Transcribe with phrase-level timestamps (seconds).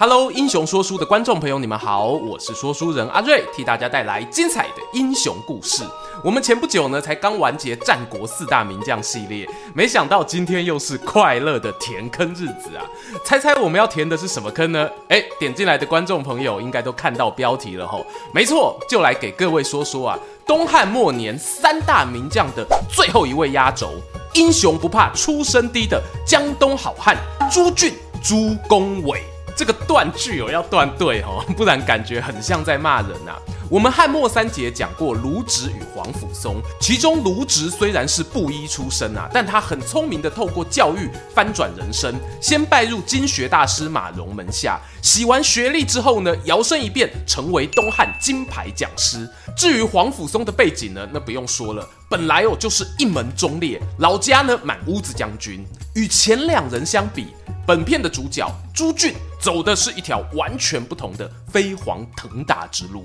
[0.00, 5.82] Hello，英雄说书的观众朋友，你们好，我是说书人阿瑞，替大家带来精彩的英雄故事。
[6.22, 12.86] 我们前不久呢，才刚完结战国四大名将系列，没想到今天又是快乐的填坑日子啊！
[13.24, 14.88] 猜猜我们要填的是什么坑呢？
[15.08, 23.90] 诶，点进来的观众朋友应该都看到标题了吼，没错，就来给各位说说啊，东汉末年三大名将的最后一位压轴，
[24.34, 27.16] 英雄不怕出身低的江东好汉
[27.50, 29.24] 朱俊、朱公伟。
[29.58, 33.32] 这个断句哦要断对哦，不然感觉很像在骂人呐、
[33.68, 49.28] 我们汉末三杰讲过卢植与皇甫嵩，其中卢植虽然是布衣出身啊，但他很聪明的透过教育翻转人生，先拜入经学大师马融门下，洗完学历之后呢，摇身一变成为东汉金牌讲师。
[49.56, 55.62] 至于皇甫嵩的背景呢，那不用说了，本来哦就是一门忠烈，老家呢满屋子将军。
[55.94, 57.26] 与前两人相比，
[57.66, 63.04] 本片的主角朱俊走的是一条完全不同的飞黄腾达之路。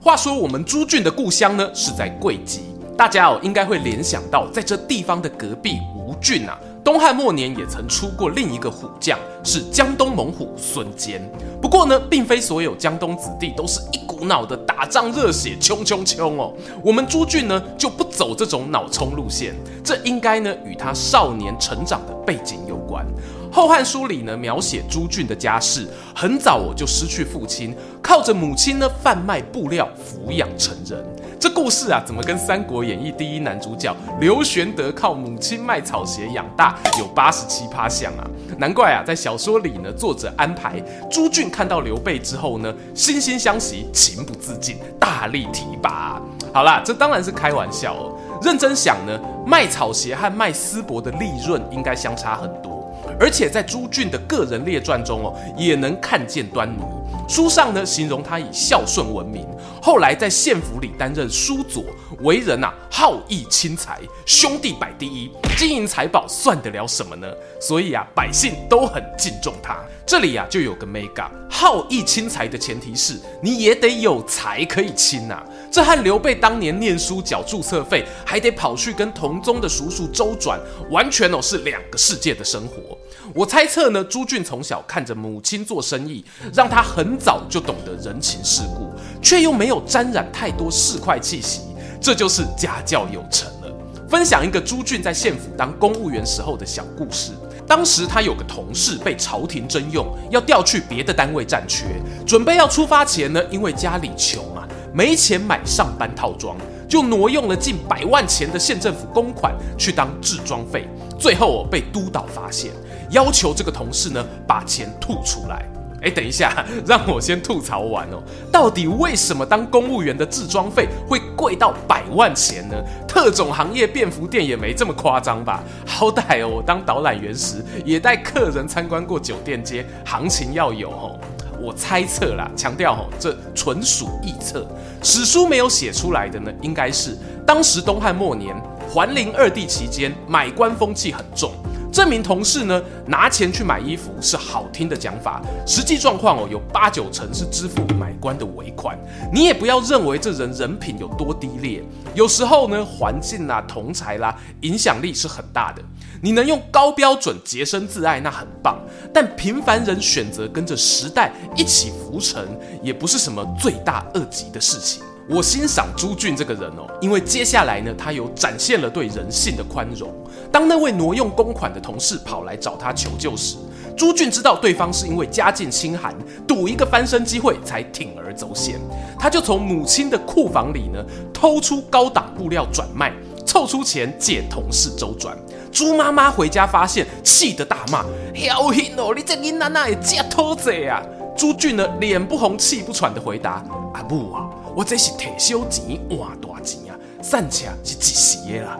[0.00, 2.60] 话说，我们朱俊的故乡呢是在会稽，
[2.96, 6.56] 大家哦应该会联想到，在这地方的隔壁吴郡啊。
[6.84, 11.20] 东汉末年也曾出过另一个虎将，是江东猛虎孙坚。
[11.60, 14.55] 不过呢，并非所有江东子弟都是一股脑的
[14.86, 16.54] 仗热血冲冲冲哦。
[16.82, 23.04] 我们朱俊呢就不走这种脑冲路线，这应该呢与他少年成长的背景有关。
[23.54, 31.04] 《后汉书》里呢描写朱俊的家世，很早我就失去父亲，靠着母亲呢贩卖布料抚养成人。
[31.38, 38.26] 这故事啊，怎么跟《三国演义》第一男主角刘玄德靠母亲卖草鞋养大有八十七趴像啊？
[38.58, 46.20] 难怪啊，在小说里呢，作者安排朱俊看到刘备之后呢，惺惺相惜，情不自禁，大力提拔。
[46.54, 48.12] 好啦，这当然是开玩笑哦。
[48.42, 52.75] 认真想呢，卖草鞋和卖丝帛的利润应该相差很多。
[53.18, 56.80] 而且在朱俊的个人列传中哦，也能看见端倪。
[57.28, 59.44] 书上呢形容他以孝顺闻名，
[59.82, 61.82] 后来在县府里担任书佐，
[62.20, 67.26] 为人呐、啊、好义轻财，兄弟摆第一，金银财宝算得了什么呢？
[67.60, 69.78] 所以啊，百姓都很敬重他。
[70.06, 75.42] 这里啊就有个 mega，好义轻财的前提是你也得有财可以轻啊。
[75.68, 80.60] 这和刘备当年念书缴注册费，还得跑去跟同宗的叔叔周转，
[80.90, 82.96] 完全哦是两个世界的生活。
[83.34, 91.60] 我猜测呢，朱俊从小看着母亲做生意，让他很早就懂得人情世故，却又没有沾染太多市侩气息，
[92.00, 93.72] 这就是家教有成了。
[94.08, 97.32] 分享一个朱俊在县府当公务员时候的小故事。
[97.66, 101.84] 当时他有个同事被朝廷征用，要调去别的单位战缺，
[102.24, 106.56] 准备要出发前呢，因为家里穷啊，没钱买上班套装，
[106.88, 110.88] 就挪用了近百万钱的县政府公款去当治装费，
[111.18, 112.70] 最后哦被督导发现。
[113.10, 115.64] 要求这个同事呢把钱吐出来。
[116.02, 118.22] 哎，等一下， 让我先吐槽完哦。
[118.52, 122.76] 到底为什么当公务员的治装费会贵到百万钱呢？
[123.08, 125.64] 特种行业便服店也没这么夸张吧？
[125.86, 131.18] 好歹哦，我当导览员时也带客人参观过酒店街，行情要有哦。
[131.58, 134.64] 我猜测啦，强调哦，这纯属臆测，
[135.02, 138.54] 史书没有写出来的呢，应该是当时东汉末年
[138.86, 141.50] 桓灵二帝期间，买官风气很重。
[141.96, 148.98] 这名同事呢，拿钱去买衣服是好听的讲法，实际状况哦，有八九成是支付买官的尾款。
[149.32, 151.82] 你也不要认为这人人品有多低劣，
[152.14, 155.80] 有时候呢，环境啦、同侪啦，影响力是很大的。
[156.20, 158.78] 你能用高标准洁身自爱，那很棒。
[159.14, 162.46] 但平凡人选择跟着时代一起浮沉，
[162.82, 165.02] 也不是什么罪大恶极的事情。
[165.28, 170.14] 我欣赏朱俊这个人哦，因为接下来呢，他有展现了对人性的宽容。
[170.52, 173.56] 当那位挪用公款的同事跑来找他求救时，
[173.96, 176.14] 朱俊知道对方是因为家境清寒，
[176.46, 178.78] 赌一个翻身机会才铤而走险。
[179.18, 183.12] 他就从母亲的库房里呢，偷出高档布料转卖，
[183.46, 185.36] 凑出钱借同事周转。
[185.72, 188.04] 朱妈妈回家发现，气得大骂
[188.34, 191.02] ：“侥幸哦，你这囡仔哪会这么偷贼啊！”
[191.36, 193.62] 朱俊呢，脸不红气不喘地回答
[193.92, 196.92] ：“阿母啊。”我这是退休钱换大钱啊，
[197.22, 198.78] 散钱是一时的啦。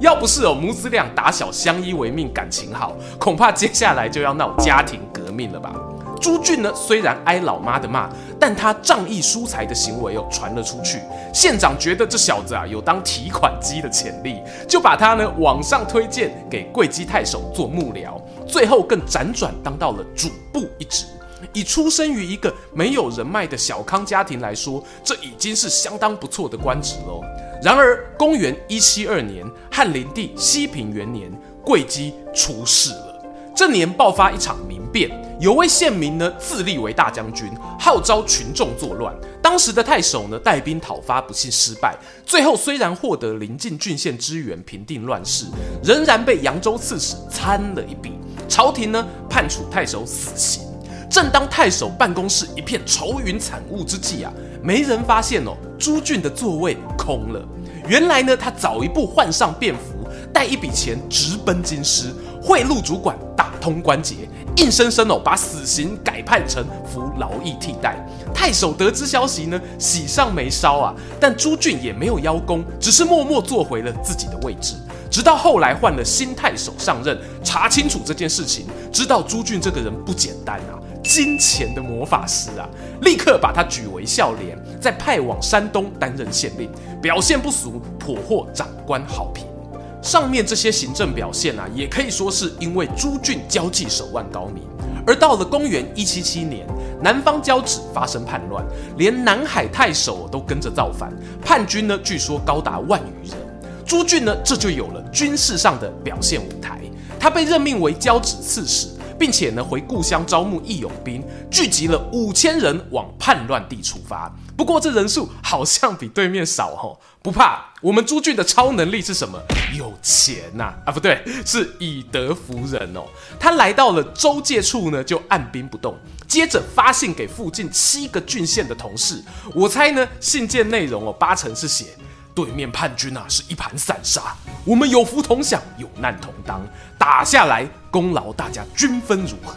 [0.00, 5.74] 要不是哦，母子俩打小相依为命，感情好，恐怕接下来就要闹家庭革命了吧。
[6.18, 8.08] 朱俊呢，虽然挨老妈的骂，
[8.38, 11.00] 但他仗义疏财的行为哦传了出去。
[11.34, 21.04] 县长觉得这小子啊有当提款机的潜力，就把他呢往上推荐给贵基太守做幕僚，最后更辗转当到了主簿一职。
[21.54, 27.22] 以出生于一个没有人脉的小康家庭来说，这已经是相当不错的官职喽。
[27.62, 31.30] 然而，公元一七二年，汉灵帝西平元年，
[31.62, 33.22] 贵基出事了。
[33.54, 39.14] 这年爆发一场民变，有位县民呢自立为大将军，号召群众作乱。
[39.42, 41.94] 当时的太守呢带兵讨伐，不幸失败。
[42.24, 45.44] 最后虽然获得邻近郡县支援，平定乱世，
[45.84, 48.14] 仍然被扬州刺史参了一笔。
[48.48, 50.69] 朝廷呢判处太守死刑。
[51.10, 57.42] 正当太守办公室一片愁云惨雾之际啊，没人发现哦，朱俊的座位空了。
[57.88, 62.14] 原来呢，他早一步换上便服，带一笔钱直奔京师。
[62.42, 64.16] 贿赂主管打通关节，
[64.56, 67.96] 硬生生哦把死刑改判成服劳役替代。
[68.32, 74.74] 太守得知消息呢，喜上眉梢啊，但朱俊也没有邀功，只是默默坐回了自己的位置。
[75.10, 80.79] 直到后来换了新太守上任，查清楚这件事情，知道朱俊这个人不简单啊，
[81.10, 82.68] 金钱的魔法师啊，
[83.02, 86.70] 立刻把他举为孝廉，再派往山东担任县令，
[87.02, 89.44] 表现不俗，颇获长官好评。
[90.00, 94.62] 上面这些行政表现啊，也可以说是因为朱俊交际手腕高明。
[95.04, 96.64] 而到了公元一七七年，
[97.02, 98.64] 南方交趾发生叛乱，
[98.96, 101.12] 连南海太守都跟着造反，
[101.44, 103.36] 叛军呢，据说高达万余人。
[103.84, 106.80] 朱俊呢，这就有了军事上的表现舞台。
[107.18, 108.86] 他被任命为交趾刺史，
[109.20, 114.34] 并且呢，回故乡招募义勇兵，聚集了五千人往叛乱地出发。
[114.56, 116.96] 不过这人数好像比对面少哦。
[117.22, 119.38] 不怕，我们朱俊的超能力是什么？
[119.76, 120.72] 有钱呐！
[120.88, 123.04] 啊，啊不对，是以德服人哦。
[123.38, 125.94] 他来到了州界处呢，就按兵不动，
[126.26, 129.22] 接着发信给附近七个郡县的同事。
[129.54, 131.88] 我猜呢，信件内容哦，八成是写
[132.34, 134.34] 对面叛军啊是一盘散沙，
[134.64, 139.54] 我们有福同享，有难同当，打下来功劳大家均分如何？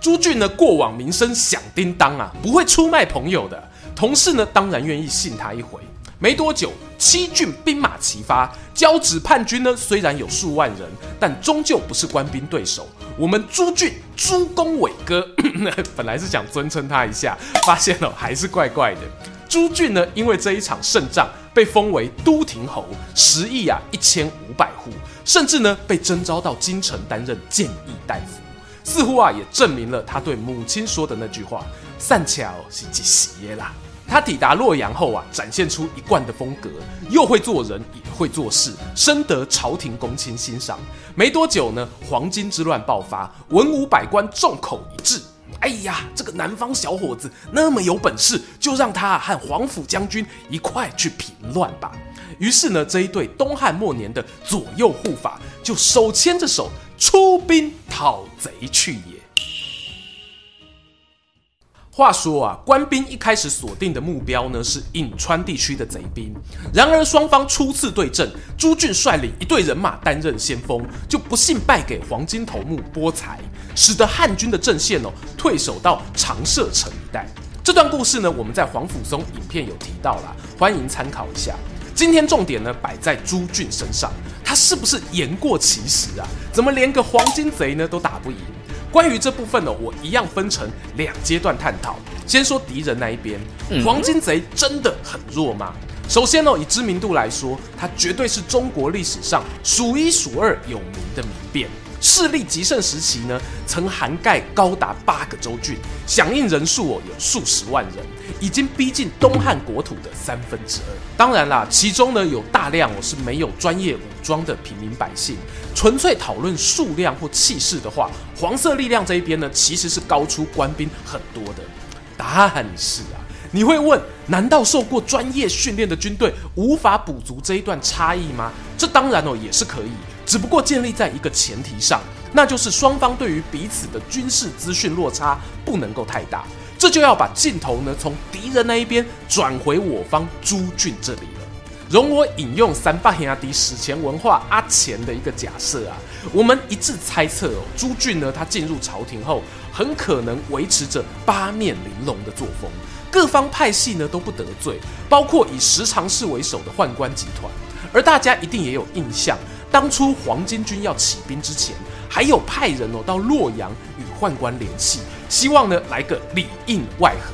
[0.00, 3.70] 朱俊呢，过往名声响叮当啊，不会出卖朋友的。
[3.94, 5.80] 同事呢，当然愿意信他一回。
[6.18, 10.88] 没多久，七郡兵马齐发，交趾叛军呢，虽然有数万人，
[11.20, 12.88] 但终究不是官兵对手。
[13.16, 15.26] 我们朱俊朱公伟哥，
[15.96, 19.00] 本来是想尊称他一下，发现了还是怪怪的。
[19.48, 22.84] 朱俊呢，因为这一场胜仗，被封为都亭侯，
[23.14, 24.90] 食邑啊一千五百户，
[25.24, 28.40] 甚至呢被征召到京城担任谏议大夫，
[28.82, 31.64] 似乎啊也证明了他对母亲说的那句话
[31.98, 33.72] ：“善巧是一时的啦。”
[34.06, 36.68] 他抵达洛阳后啊，展现出一贯的风格，
[37.08, 40.78] 又会做人，也会做事，深得朝廷公卿欣赏。
[41.14, 45.22] 没多久呢，黄巾之乱爆发，文武百官众口一致：
[45.64, 51.90] 哎呀，这个南方小伙子那么有本事，就让他和黄甫将军一块去平乱吧。
[52.38, 56.68] 于是呢，这一对东汉末年的左右护法就手牵着手
[56.98, 59.13] 出兵讨贼去也。
[61.96, 66.34] 话说啊，官兵一开始锁定的目标呢是颍川地区的贼兵。
[66.72, 73.38] 然而双方初次对阵，朱俊率领一队人马担任先锋，就不幸败给黄金头目波才，
[73.76, 77.28] 使得汉军的阵线哦退守到长社城一带。
[77.62, 81.54] 这段故事呢，我们在黄甫松影片有提到啦，欢迎参考一下。
[81.94, 84.10] 今天重点呢摆在朱俊身上，
[84.44, 86.26] 他是不是言过其实啊？
[86.52, 88.38] 怎么连个黄金贼呢都打不赢？
[88.94, 91.96] 关于这部分呢，我一样分成两阶段探讨。
[92.28, 93.40] 先说敌人那一边，
[93.84, 95.74] 黄金贼真的很弱吗？
[96.08, 101.68] 首先呢，以知名度来说，他绝对是中国历史上数一数二有名的民变。
[102.00, 108.06] 势力极盛时期呢，曾涵盖高达八个州郡，响应人数哦有数十万人，
[108.40, 110.96] 已经逼近东汉国土的三分之二。
[111.16, 115.36] 当然啦，其中呢有大量我是没有专业武装的平民百姓。
[115.74, 121.62] 纯粹讨论数量或气势的话，黄色力量这一边呢其实是高出官兵很多的。
[122.16, 123.18] 答案是啊，
[123.50, 128.52] 你会问，难道受过专业训练的军队无法补足这一段差异吗？
[128.78, 129.90] 这当然哦也是可以。
[130.24, 132.00] 只不过建立在一个前提上，
[132.32, 136.44] 那就是双方对于彼此的军事资讯落差不能够太大，
[136.84, 141.40] 这就要把镜头呢从敌人那一边转回我方朱俊这里了。
[141.88, 145.96] 容我引用三八兄弟史前文化阿钱的一个假设啊，
[146.30, 149.40] 我们一致猜测哦，朱俊呢他进入朝廷后，
[149.72, 152.70] 很可能维持着八面玲珑的作风，
[153.10, 157.50] 各方派系呢都不得罪，包括以十常侍为首的宦官集团，
[157.94, 159.38] 而大家一定也有印象。
[159.70, 161.74] 当初黄巾军要起兵之前，
[162.10, 167.32] 还有派人哦到洛阳与宦官联系，希望呢来个里应外合。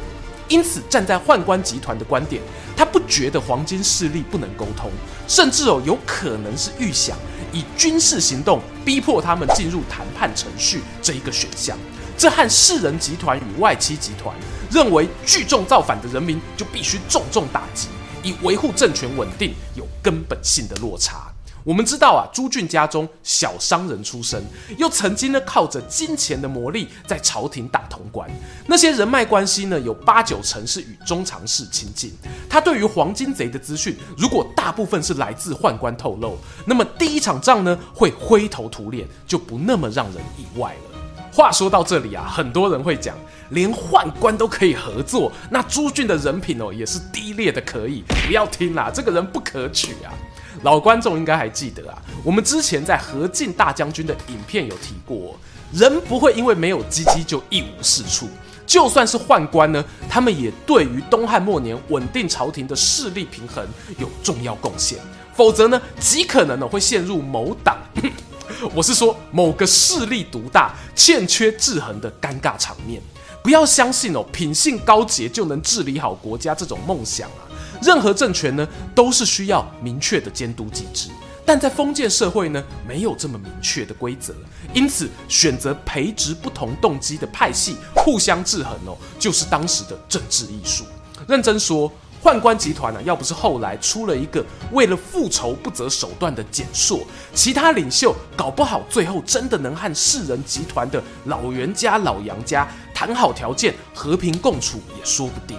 [0.48, 2.42] 因此，站在宦官集团的观点，
[2.76, 4.90] 他不觉得黄金势力不能沟通，
[5.28, 7.16] 甚至哦有可能是预想
[7.52, 11.78] 以军事行动逼迫他们进入谈判程序这一个选项。
[12.18, 14.34] 这和世人集团与外戚集团
[14.70, 17.86] 认为聚众造反的人民就必须重重打击，
[18.24, 21.29] 以维护政权稳定有根本性的落差。
[21.64, 24.42] 我们知道啊，朱俊家中小商人出身，
[24.78, 28.28] 又曾经呢靠着金钱的魔力在朝廷打通关，
[28.66, 32.12] 那些人脉关系呢有八九成是与中常侍亲近。
[32.48, 40.98] 他对于黄金贼的资讯，如果大部分是来自宦官透露，那么第一场仗呢会灰头土脸，就不那么让人意外了。
[41.32, 43.16] 话说到这里啊，很多人会讲，
[43.50, 50.10] 连宦官都可以合作，那朱俊的人品哦也是低劣的可以，不要听啦，这个人不可取啊。
[50.62, 55.34] 老观众应该还记得啊，我们之前在何进大将军的影片有提过，
[55.72, 58.28] 人不会因为没有鸡鸡就一无是处。
[58.66, 63.66] 就算是宦官呢，他们也对于东汉末年稳定朝廷的势力平衡
[63.98, 64.96] 有重要贡献。
[65.34, 67.76] 否则呢，极可能呢会陷入某党，
[68.72, 73.02] 我是说某个势力独大、欠缺制衡的尴尬场面。
[73.42, 77.49] 不要相信哦，品性高洁就能治理好国家这种梦想啊。
[77.82, 81.08] 任何政权呢，都是需要明确的监督机制，
[81.46, 84.34] 但在封建社会呢，没有这么明确的规则，
[84.74, 90.84] 因此选择培植不同动机的派系互相制衡哦，就是当时的政治艺术。
[91.26, 91.90] 认真说，
[92.22, 97.00] 宦官集团呢、啊，要不是后来出了一个为了复仇不择手段的简硕，
[97.34, 105.58] 其他领袖搞不好最后真的能和世人集团的老袁家、老杨家谈好条件，和平共处也说不定。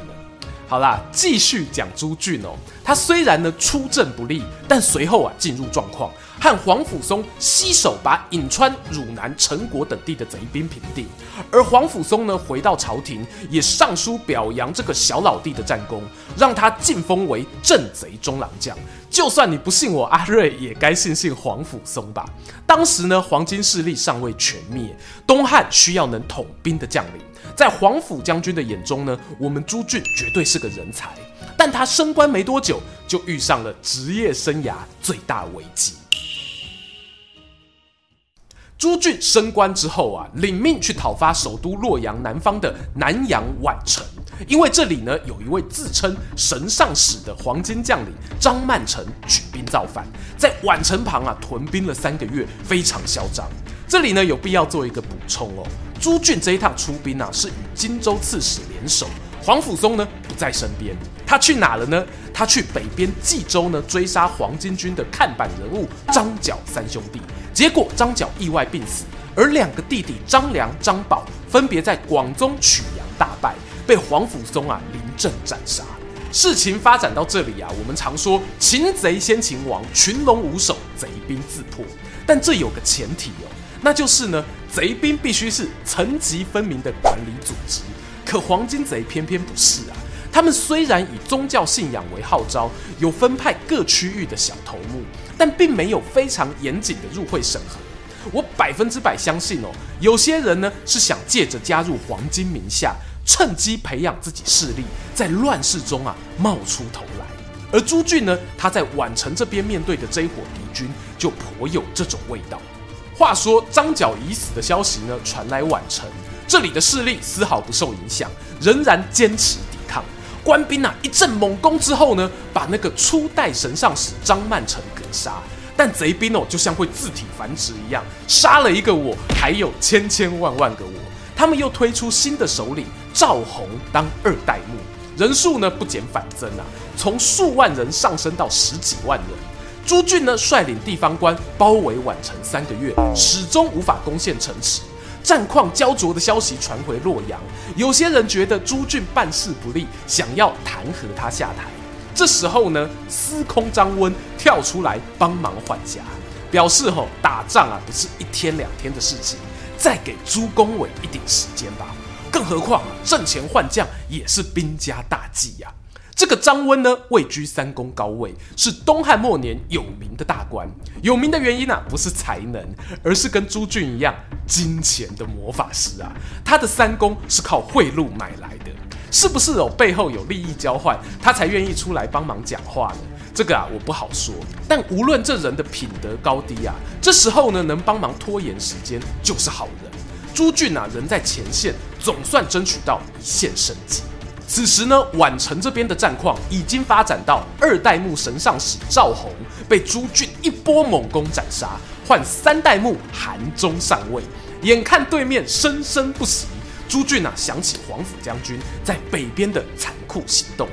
[0.72, 2.56] 好啦，继续讲朱俊哦。
[2.82, 6.10] 他虽然呢出阵不利，但随后啊进入状况，
[6.40, 11.08] 和皇甫嵩携手把颍川、汝南、陈国等地的贼兵平定。
[11.51, 16.01] 而皇甫嵩呢回到朝廷，也上书表扬这个小老弟的战功，
[16.38, 18.74] 让他晋封为镇贼中郎将。
[19.10, 22.25] 就算你不信我，阿瑞也该信信皇甫嵩吧。
[22.66, 24.96] 当时呢黄金势力尚未全灭，
[25.28, 27.22] 东汉需要能统兵的将领。
[27.55, 31.10] 在皇甫将军的眼中呢，我们朱俊绝对是个人才，
[31.58, 35.93] 但他升官没多久，就遇上了职业生涯最大危机。
[38.77, 44.03] 朱俊升官之后啊，领命去讨伐首都洛阳南方的南阳宛城，
[44.48, 53.48] 因为这里呢有一位自称神上使的黄巾将领张曼成举兵造反，在宛城旁啊屯兵了三个月，非常嚣张。
[53.88, 55.67] 这里呢有必要做一个补充哦。
[56.01, 59.08] 朱俊这一趟出兵啊，是与荆州刺史联手。
[59.39, 60.96] 皇甫嵩呢不在身边，
[61.27, 62.03] 他去哪了呢？
[62.34, 67.22] 他去北边冀州呢追杀黄巾军的看板人物张角三兄弟。
[67.53, 69.03] 结果张角意外病死，
[69.36, 73.53] 而两个弟弟张良、张宝分别在广宗曲阳大败，
[73.86, 75.84] 被皇甫嵩啊临阵斩杀。
[76.31, 81.86] 事情发展到这里啊，我们常说擒贼先擒王，群龙无首，贼兵自破。
[82.25, 83.50] 但这有个前提哦，
[83.81, 84.43] 那就是呢。
[84.74, 87.82] 贼兵必须是层级分明的管理组织，
[88.25, 89.98] 可黄金贼偏偏不是啊。
[90.32, 95.04] 他们虽然以宗教信仰为号召，有分派各区域的小头目，
[95.38, 97.78] 但并没有非常严谨的入会审核。
[98.32, 107.25] 我百分之百相信哦，有些人呢是想借着加入黄金名下，趁机培养自己势力，在乱世中啊冒出头来。
[107.74, 112.62] 而朱俊呢，他在宛城这边面对的这一伙敌军，就颇有这种味道。
[113.18, 116.08] 话说张角已死的消息呢，传来宛城，
[116.48, 120.03] 这里的势力丝毫不受影响，仍然坚持抵抗。
[120.44, 125.34] 官兵啊一阵猛攻之后呢，把那个初代神上使张曼成格杀。
[125.77, 130.94] 但贼兵哦，就像会自体繁殖一样，杀了一个我，还有千千万万个我。
[131.36, 134.77] 他们又推出新的首领赵弘当二代目，
[135.18, 136.65] 人数呢不减反增啊，
[136.96, 139.50] 从数万人上升到十几万人。
[139.86, 144.82] 朱俊呢，率领地方官包围宛城三个月，始终无法攻陷城池，
[145.22, 147.40] 战况焦灼的消息传回洛阳。
[147.76, 151.66] 有些人觉得朱俊办事不力，想要弹劾他下台。
[152.16, 156.02] 这时候呢，司空张温跳出来帮忙缓颊，
[156.50, 159.38] 表示吼打仗啊不是一天两天的事情，
[159.78, 161.88] 再给朱公伟一点时间吧。
[162.32, 165.70] 更何况啊，阵前换将也是兵家大忌呀。
[166.15, 170.70] 这个张温呢，位居三公高位，是东汉末年有名的大官。
[171.01, 172.63] 有名的原因啊，不是才能，
[173.03, 174.13] 而是跟朱俊一样
[174.46, 176.12] 金钱的魔法师啊。
[176.46, 178.72] 他的三公是靠贿赂买来的，
[179.10, 179.70] 是不是哦？
[179.77, 183.00] 背后有利益交换，他才愿意出来帮忙讲话呢？
[183.34, 184.36] 这个啊，我不好说。
[184.68, 189.91] 但无论这人的品德高低啊，这时候呢，能帮忙拖延时间就是好人。
[190.34, 194.03] 朱俊啊人在前线，总算争取到一线生机。
[194.53, 199.31] 此时呢，宛城这边的战况已经发展到二代目神上使赵弘
[199.70, 204.22] 被朱俊一波猛攻斩杀，换三代目韩忠上位。
[204.63, 206.48] 眼看对面生生不息，
[206.89, 210.67] 朱俊啊想起皇甫将军在北边的残酷行动。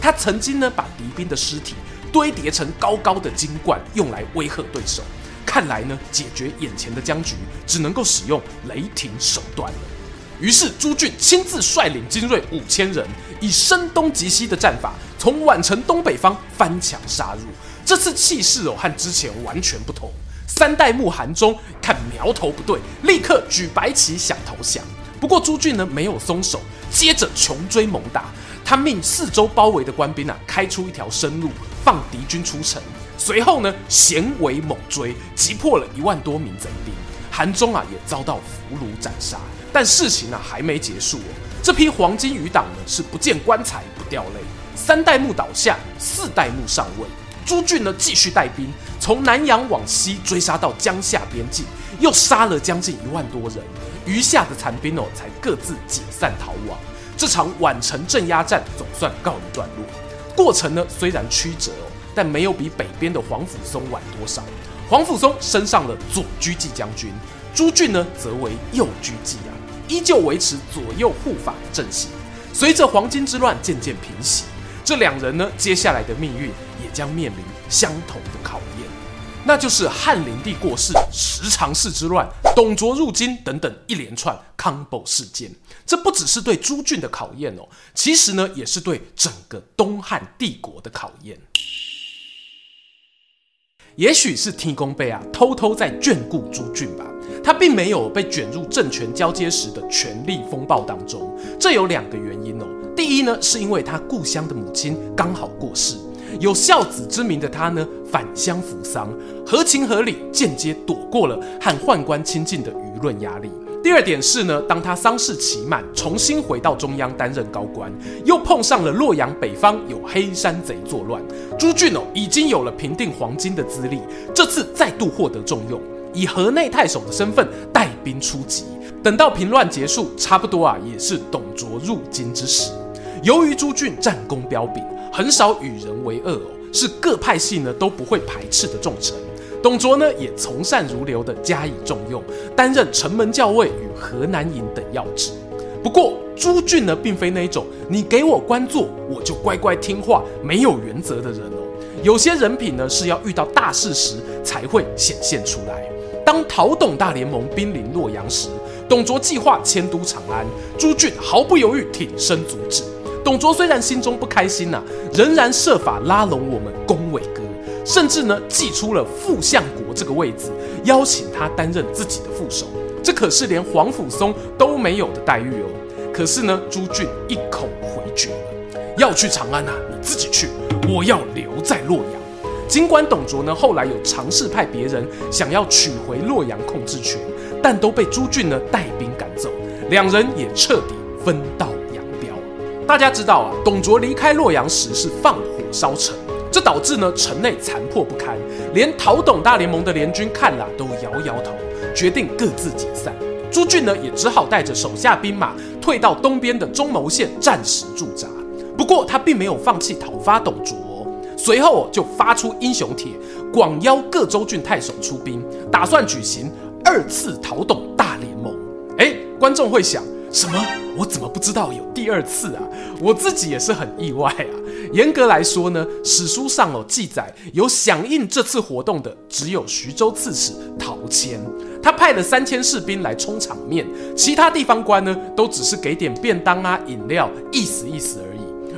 [0.00, 1.74] 他曾经呢把敌兵的尸体
[2.12, 5.02] 堆叠成高高的金冠，用来威吓对手。
[5.44, 7.34] 看来呢，解决眼前的僵局
[7.66, 9.78] 只能够使用雷霆手段了。
[10.40, 13.06] 于是朱俊亲自率领精锐五千人，
[13.40, 17.46] 以声东击西的战法，从宛城东北方翻墙杀入。
[17.86, 20.10] 这次气势哦和之前完全不同。
[20.46, 24.82] 三代目韩忠看苗头不对，立刻举白旗想投降。
[25.20, 26.60] 不过朱俊呢没有松手，
[26.90, 28.26] 接着穷追猛打。
[28.64, 31.50] 他命四周包围的官兵啊开出一条生路，
[31.84, 32.82] 放敌军出城。
[33.16, 36.94] 随后呢衔尾猛追，击破了一万多名贼兵。
[37.30, 39.38] 韩忠啊也遭到俘虏斩杀。
[39.74, 44.40] 但事情啊还没结束哦，这批黄金余党呢是不见棺材不掉泪。
[44.76, 47.06] 三代目倒下，四代目上位，
[47.44, 51.66] 朱俊呢继续带兵从南阳往西追杀到江夏边境，
[51.98, 53.58] 又杀了将近一万多人，
[54.06, 56.78] 余下的残兵哦才各自解散逃亡。
[57.16, 59.84] 这场宛城镇压战总算告一段落。
[60.36, 64.40] 过程呢虽然曲折哦，但没有比北边的皇甫嵩晚多少。
[64.88, 67.12] 皇甫嵩升上了左车骑将军，
[67.54, 69.53] 朱俊呢则为右车骑啊。
[69.94, 72.10] 依旧维持左右护法的阵型。
[72.52, 74.44] 随着黄巾之乱渐渐平息，
[74.84, 76.48] 这两人呢，接下来的命运
[76.82, 77.38] 也将面临
[77.70, 78.88] 相同的考验，
[79.44, 85.48] 那就是汉灵帝过世、十常侍之乱、董卓入京等等一连串 combo 事件。
[85.86, 91.38] 这不只是对朱俊的考验哦，其实呢，也是对整个东汉帝国的考验。
[93.96, 97.04] 也许是天公伯啊，偷偷在眷顾朱俊吧。
[97.42, 102.64] 他并没有被卷入政权交接时的权力风暴当中，这有两个原因哦。
[102.96, 105.96] 第一呢，是因为他故乡的母亲刚好过世，
[106.38, 109.12] 有孝子之名的他呢返乡扶丧，
[109.44, 113.50] 合情合理，间接躲过了和宦官亲近的舆论压力。
[113.82, 117.92] 第二点是呢，当他丧事期满，重新回到中央担任高官，
[118.24, 121.22] 又碰上了洛阳北方有黑山贼作乱，
[121.58, 123.98] 朱俊哦已经有了平定黄巾的资历，
[124.32, 125.78] 这次再度获得重用。
[126.14, 128.64] 以河内太守的身份带兵出击，
[129.02, 132.70] 等到平乱结束，差不多啊，也是董卓入京之时。
[133.22, 139.14] 由于朱俊战功彪炳，很少与人为恶哦，是各派系呢都不会排斥的重臣。
[139.62, 142.22] 董卓呢也从善如流的加以重用，
[142.54, 145.32] 担任城门校尉与河南尹等要职。
[145.82, 151.64] 不过朱俊呢，并非那种你给我官做，我就乖乖听话、没有原则的人哦。
[152.02, 155.88] 有些人品呢，是要遇到大事时才会显现出来。
[156.24, 158.48] 当讨董大联盟兵临洛阳时，
[158.88, 160.46] 董卓计划迁都长安，
[160.78, 162.82] 朱俊毫不犹豫挺身阻止。
[163.22, 164.82] 董卓虽然心中不开心呐、
[165.12, 167.42] 仍然设法拉拢我们恭维哥，
[167.84, 170.50] 甚至呢祭出了副相国这个位子，
[170.84, 172.66] 邀请他担任自己的副手。
[173.02, 175.68] 这可是连皇甫嵩都没有的待遇哦。
[176.12, 180.48] 可是呢，朱俊一口回绝了，要去长安呐、你自己去，
[180.88, 182.23] 我要留在洛阳。
[182.74, 187.20] 尽管董卓呢后来有尝试派别人想要取回洛阳控制权，
[187.62, 189.48] 但都被朱俊呢带兵赶走，
[189.90, 192.34] 两人也彻底分道扬镳。
[192.84, 196.16] 大家知道啊，董卓离开洛阳时是放火烧城，
[196.50, 198.36] 这导致呢城内残破不堪，
[198.72, 201.52] 连讨董大联盟的联军看了都摇摇头，
[201.94, 203.14] 决定各自解散。
[203.52, 208.26] 朱俊呢也只好带着手下兵马退到东边的中牟县暂时驻扎。
[208.76, 210.76] 不过他并没有放弃讨伐董卓。
[211.44, 213.12] 随后就发出英雄帖，
[213.52, 216.50] 广邀各州郡太守出兵，打算举行
[216.82, 218.56] 二次讨董大联盟。
[218.96, 220.02] 哎，观众会想，
[220.32, 220.58] 什么？
[220.96, 222.62] 我怎么不知道有第二次啊？
[222.98, 224.56] 我自己也是很意外啊。
[224.94, 231.38] 严格来说呢，史书上有记载，有响应这次活动的只有徐州刺史陶谦，
[231.82, 238.33] 他派了三千士兵来充场面，其他地方官呢都只是给点便当啊、饮料，意思意思而已。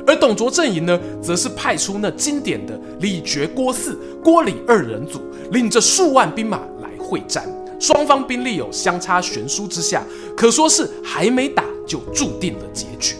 [0.07, 3.93] 而董卓阵营呢，则是派出那经典的李傕、郭汜、
[4.23, 5.19] 郭李二人组，
[5.51, 7.45] 领着数万兵马来会战。
[7.77, 10.01] 双方兵力有相差悬殊之下，
[10.35, 13.17] 可说是还没打就注定了结局。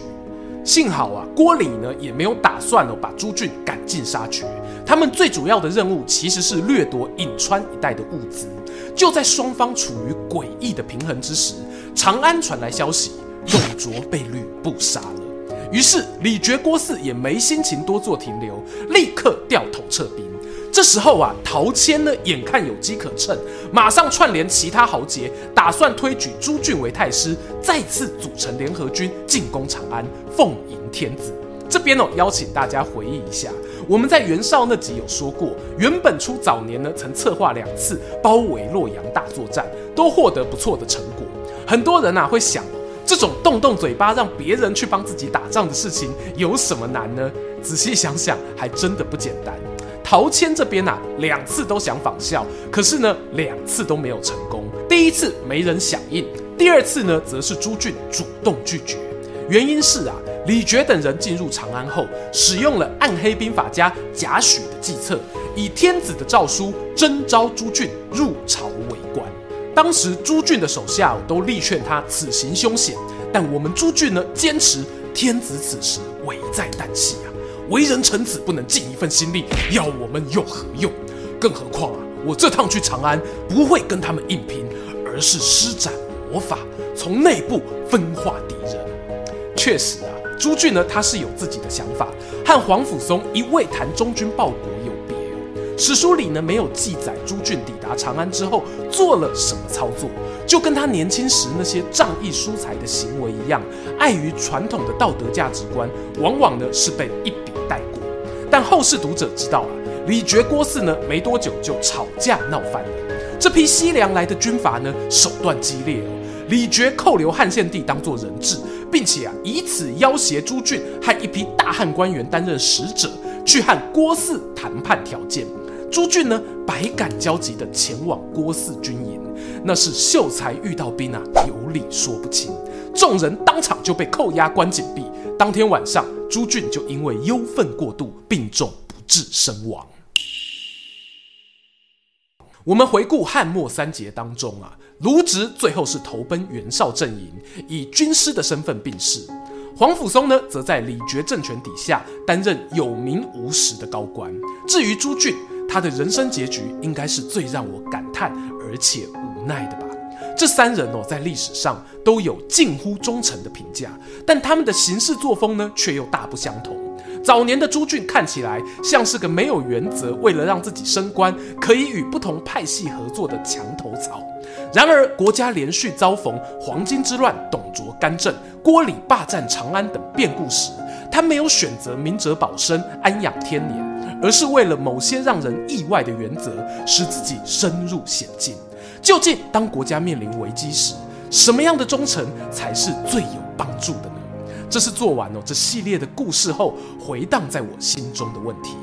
[0.64, 4.44] 幸好啊，郭李呢也没有打算哦把朱俊赶尽杀绝，
[4.84, 8.48] 他们最主要的任务其实是掠夺颍川一带的物资。
[8.96, 11.54] 就在双方处于诡异的平衡之时，
[11.94, 13.12] 长安传来消息，
[13.46, 15.27] 董卓被吕布杀了。
[15.70, 20.24] 于是李傕、郭汜也没心情多做停留，立刻掉头撤兵。
[20.70, 23.36] 这时候啊，陶谦呢眼看有机可乘，
[23.72, 30.04] 马上串联其他豪杰，打算推举朱俊为太师，再次组成联合军进攻长安，
[30.36, 31.34] 奉迎天子。
[31.68, 33.50] 这边哦，邀请大家回忆一下，
[33.88, 41.26] 我们在袁绍那集有说过，袁本初早年呢曾策划两次包围洛阳大作战，都获得不错的成果。
[41.66, 42.64] 很多人啊会想，
[43.08, 47.32] 这种动动嘴巴让别人去帮自己打仗的事情有什么难呢？
[47.62, 49.58] 仔细想想，还真的不简单。
[50.04, 54.64] 陶谦这边啊，两次都想仿效，可是呢，两次都没有成功。
[54.90, 56.22] 第一次没人响应，
[56.58, 58.98] 第二次呢，则是朱俊主动拒绝。
[59.48, 60.14] 原因是啊，
[60.46, 65.18] 李傕等人进入长安后，使用了暗黑兵法家贾诩的计策，
[65.56, 68.67] 以天子的诏书征召朱俊入朝。
[69.80, 72.96] 当时朱俊的手下都力劝他此行凶险，
[73.32, 74.82] 但我们朱俊呢，坚持
[75.14, 77.30] 天子此时危在旦夕啊，
[77.70, 80.90] 为人臣子不能尽一份心力，要我们有何用？
[81.38, 84.66] 更何况啊，我这趟去长安不会跟他们硬拼，
[85.06, 85.92] 而是施展
[86.28, 86.58] 魔法，
[86.96, 88.84] 从内部分化敌人。
[89.54, 92.08] 确实啊，朱俊呢，他是有自己的想法，
[92.44, 94.77] 和皇甫嵩一味谈忠君报国。
[95.80, 100.10] 史书里呢，没有记载朱俊抵达长安之后做了什么操作，
[100.44, 103.62] 就跟他年轻时那些仗义疏财的行为一样，
[103.96, 105.88] 碍于传统的道德价值观，
[106.18, 108.02] 往往呢是被一笔带过。
[108.50, 109.70] 但后世读者知道啊，
[110.08, 112.88] 李傕郭汜呢，没多久就吵架闹翻了。
[113.38, 116.10] 这批西凉来的军阀呢，手段激烈哦。
[116.48, 118.56] 李傕扣留汉献帝当做人质，
[118.90, 123.08] 并且啊以此要挟朱俊和一批大汉官员担任使者，
[123.46, 125.46] 去和郭汜谈判条件。
[125.90, 129.20] 朱俊呢百感交集地前往郭汜军营，
[129.64, 132.52] 那是秀才遇到兵啊，有理说不清。
[132.94, 135.04] 众人当场就被扣押关禁闭。
[135.38, 139.86] 当天晚上，朱俊就因为忧愤过度病重不治身亡。
[142.64, 144.76] 我们回顾汉末三杰当中啊。
[145.02, 147.30] 卢植最后是投奔袁绍阵营，
[147.68, 149.20] 以军师的身份病逝。
[149.76, 154.34] 黄甫嵩呢，则在李傕政权底下担任有名无实的高官。
[154.66, 155.36] 至于朱俊，
[155.68, 159.84] 他的人生结局应该是最让我感叹而且无奈的吧。
[160.36, 163.90] 这三人哦，在历史上都有近乎忠诚的评价，
[164.24, 166.76] 但他们的行事作风呢，却又大不相同。
[167.24, 174.22] 早年的朱俊看起来像是个没有原则，为了让自己升官，可以与不同派系合作的墙头草。
[174.72, 180.70] 然而，国家连续遭逢黄巾之乱、董卓干政、郭李霸占长安等变故时，
[181.10, 183.87] 他没有选择明哲保身、安养天年，
[184.22, 186.52] 而是为了某些让人意外的原则，
[186.86, 188.54] 使自己深入险境。
[189.00, 190.94] 究竟当国家面临危机时，
[191.30, 194.14] 什么样的忠诚才是最有帮助的呢？
[194.70, 198.74] 这是做完了这系列的故事后，回荡在我心中的问题。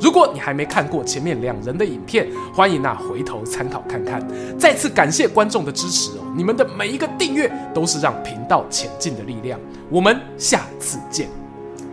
[0.00, 4.20] 如果你还没看过前面两人的影片，欢迎啊回头参考看看。
[4.58, 9.58] 再次感谢观众的支持哦，你们的每一个订阅都是让频道前进的力量。
[9.88, 11.41] 我们下次见。